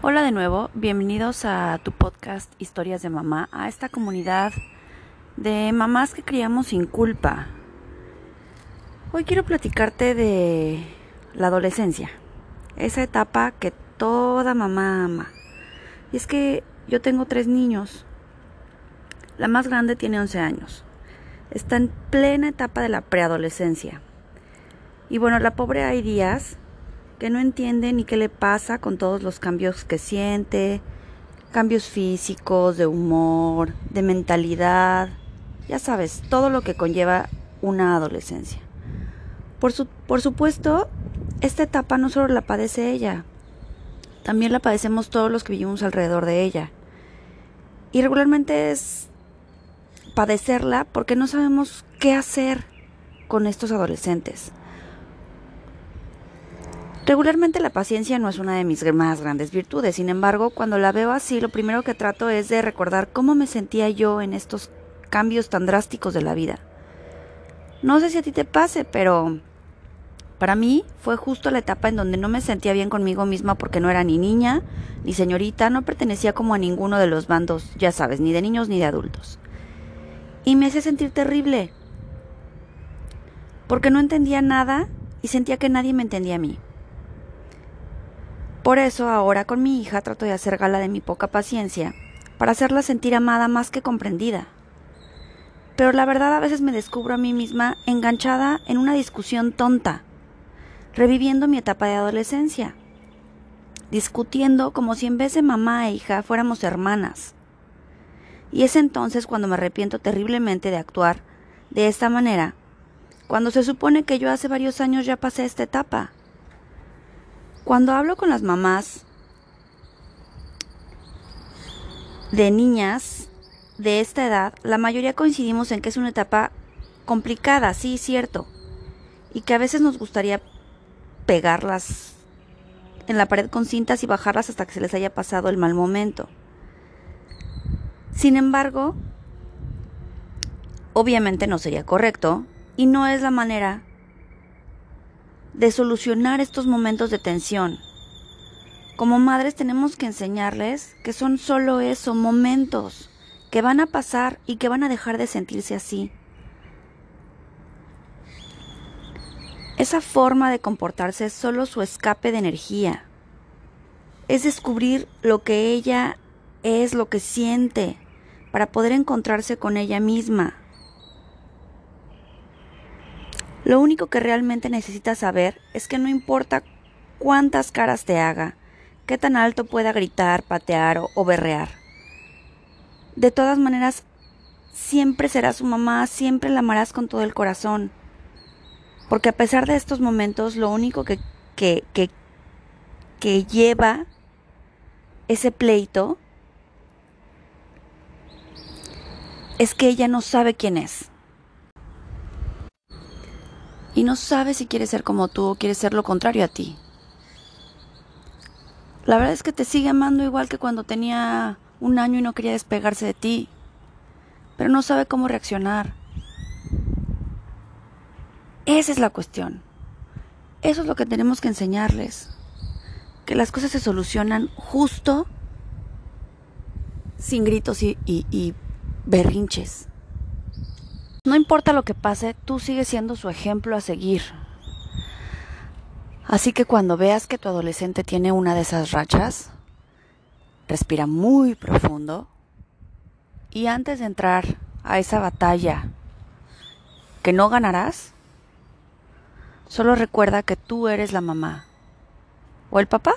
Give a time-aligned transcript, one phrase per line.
[0.00, 4.52] Hola de nuevo, bienvenidos a tu podcast Historias de Mamá, a esta comunidad
[5.36, 7.48] de mamás que criamos sin culpa.
[9.10, 10.84] Hoy quiero platicarte de
[11.34, 12.10] la adolescencia,
[12.76, 15.26] esa etapa que toda mamá ama.
[16.12, 18.06] Y es que yo tengo tres niños,
[19.36, 20.84] la más grande tiene 11 años,
[21.50, 24.00] está en plena etapa de la preadolescencia.
[25.10, 26.56] Y bueno, la pobre hay días
[27.18, 30.80] que no entiende ni qué le pasa con todos los cambios que siente,
[31.52, 35.08] cambios físicos, de humor, de mentalidad,
[35.68, 37.28] ya sabes, todo lo que conlleva
[37.60, 38.60] una adolescencia.
[39.58, 39.72] Por,
[40.20, 40.88] supuesto,
[41.40, 43.24] esta etapa no solo la padece ella,
[44.22, 46.70] también la padecemos todos los que vivimos alrededor de ella.
[47.90, 49.08] Y regularmente es
[50.14, 52.64] padecerla porque no sabemos qué hacer
[53.26, 54.52] con estos adolescentes.
[57.08, 60.92] Regularmente la paciencia no es una de mis más grandes virtudes, sin embargo, cuando la
[60.92, 64.70] veo así, lo primero que trato es de recordar cómo me sentía yo en estos
[65.08, 66.58] cambios tan drásticos de la vida.
[67.82, 69.38] No sé si a ti te pase, pero
[70.38, 73.80] para mí fue justo la etapa en donde no me sentía bien conmigo misma porque
[73.80, 74.60] no era ni niña
[75.02, 78.68] ni señorita, no pertenecía como a ninguno de los bandos, ya sabes, ni de niños
[78.68, 79.38] ni de adultos.
[80.44, 81.72] Y me hacía sentir terrible,
[83.66, 84.90] porque no entendía nada
[85.22, 86.58] y sentía que nadie me entendía a mí.
[88.68, 91.94] Por eso ahora con mi hija trato de hacer gala de mi poca paciencia,
[92.36, 94.46] para hacerla sentir amada más que comprendida.
[95.74, 100.02] Pero la verdad a veces me descubro a mí misma enganchada en una discusión tonta,
[100.94, 102.74] reviviendo mi etapa de adolescencia,
[103.90, 107.34] discutiendo como si en vez de mamá e hija fuéramos hermanas.
[108.52, 111.22] Y es entonces cuando me arrepiento terriblemente de actuar
[111.70, 112.52] de esta manera,
[113.28, 116.12] cuando se supone que yo hace varios años ya pasé esta etapa.
[117.68, 119.02] Cuando hablo con las mamás
[122.32, 123.28] de niñas
[123.76, 126.50] de esta edad, la mayoría coincidimos en que es una etapa
[127.04, 128.46] complicada, sí, cierto,
[129.34, 130.40] y que a veces nos gustaría
[131.26, 132.14] pegarlas
[133.06, 135.74] en la pared con cintas y bajarlas hasta que se les haya pasado el mal
[135.74, 136.30] momento.
[138.14, 138.94] Sin embargo,
[140.94, 142.46] obviamente no sería correcto
[142.78, 143.82] y no es la manera
[145.54, 147.78] de solucionar estos momentos de tensión.
[148.96, 153.10] Como madres tenemos que enseñarles que son solo eso, momentos,
[153.50, 156.10] que van a pasar y que van a dejar de sentirse así.
[159.78, 163.04] Esa forma de comportarse es solo su escape de energía.
[164.26, 166.18] Es descubrir lo que ella
[166.64, 167.96] es, lo que siente,
[168.50, 170.56] para poder encontrarse con ella misma.
[173.68, 176.62] Lo único que realmente necesitas saber es que no importa
[177.18, 178.54] cuántas caras te haga,
[179.04, 181.68] qué tan alto pueda gritar, patear o, berrear.
[183.14, 184.04] De todas maneras,
[184.72, 187.90] siempre será su mamá, siempre la amarás con todo el corazón.
[189.10, 191.18] Porque a pesar de estos momentos, lo único que,
[191.54, 192.08] que, que,
[193.20, 194.06] que lleva
[195.28, 196.16] ese pleito
[199.58, 201.10] es que ella no sabe quién es
[203.98, 206.76] y no sabe si quiere ser como tú o quiere ser lo contrario a ti.
[209.06, 212.32] La verdad es que te sigue amando igual que cuando tenía un año y no
[212.32, 213.48] quería despegarse de ti,
[214.56, 215.94] pero no sabe cómo reaccionar.
[218.66, 219.62] Esa es la cuestión.
[220.62, 222.30] Eso es lo que tenemos que enseñarles.
[223.26, 225.26] Que las cosas se solucionan justo
[227.18, 228.54] sin gritos y, y
[229.06, 229.88] berrinches.
[231.24, 234.22] No importa lo que pase, tú sigues siendo su ejemplo a seguir.
[236.26, 239.50] Así que cuando veas que tu adolescente tiene una de esas rachas,
[240.68, 242.28] respira muy profundo
[243.50, 244.44] y antes de entrar
[244.84, 245.88] a esa batalla
[247.22, 248.12] que no ganarás,
[249.68, 251.64] solo recuerda que tú eres la mamá
[252.70, 253.14] o el papá,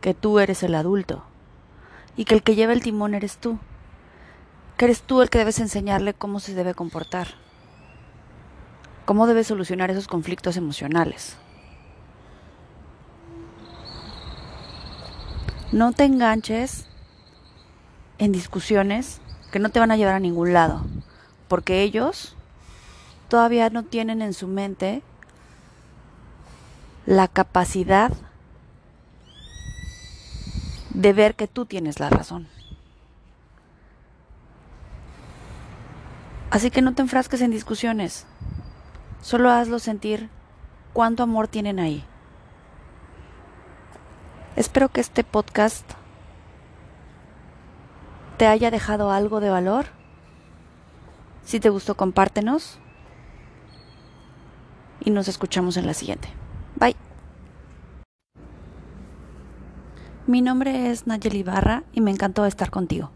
[0.00, 1.24] que tú eres el adulto
[2.16, 3.58] y que el que lleva el timón eres tú
[4.76, 7.28] que eres tú el que debes enseñarle cómo se debe comportar,
[9.04, 11.36] cómo debe solucionar esos conflictos emocionales.
[15.72, 16.86] No te enganches
[18.18, 20.84] en discusiones que no te van a llevar a ningún lado,
[21.48, 22.36] porque ellos
[23.28, 25.02] todavía no tienen en su mente
[27.06, 28.12] la capacidad
[30.90, 32.48] de ver que tú tienes la razón.
[36.54, 38.26] Así que no te enfrasques en discusiones.
[39.22, 40.30] Solo hazlo sentir
[40.92, 42.04] cuánto amor tienen ahí.
[44.54, 45.84] Espero que este podcast
[48.38, 49.86] te haya dejado algo de valor.
[51.42, 52.78] Si te gustó, compártenos.
[55.00, 56.28] Y nos escuchamos en la siguiente.
[56.76, 56.94] Bye.
[60.28, 63.10] Mi nombre es Nayeli Barra y me encantó estar contigo.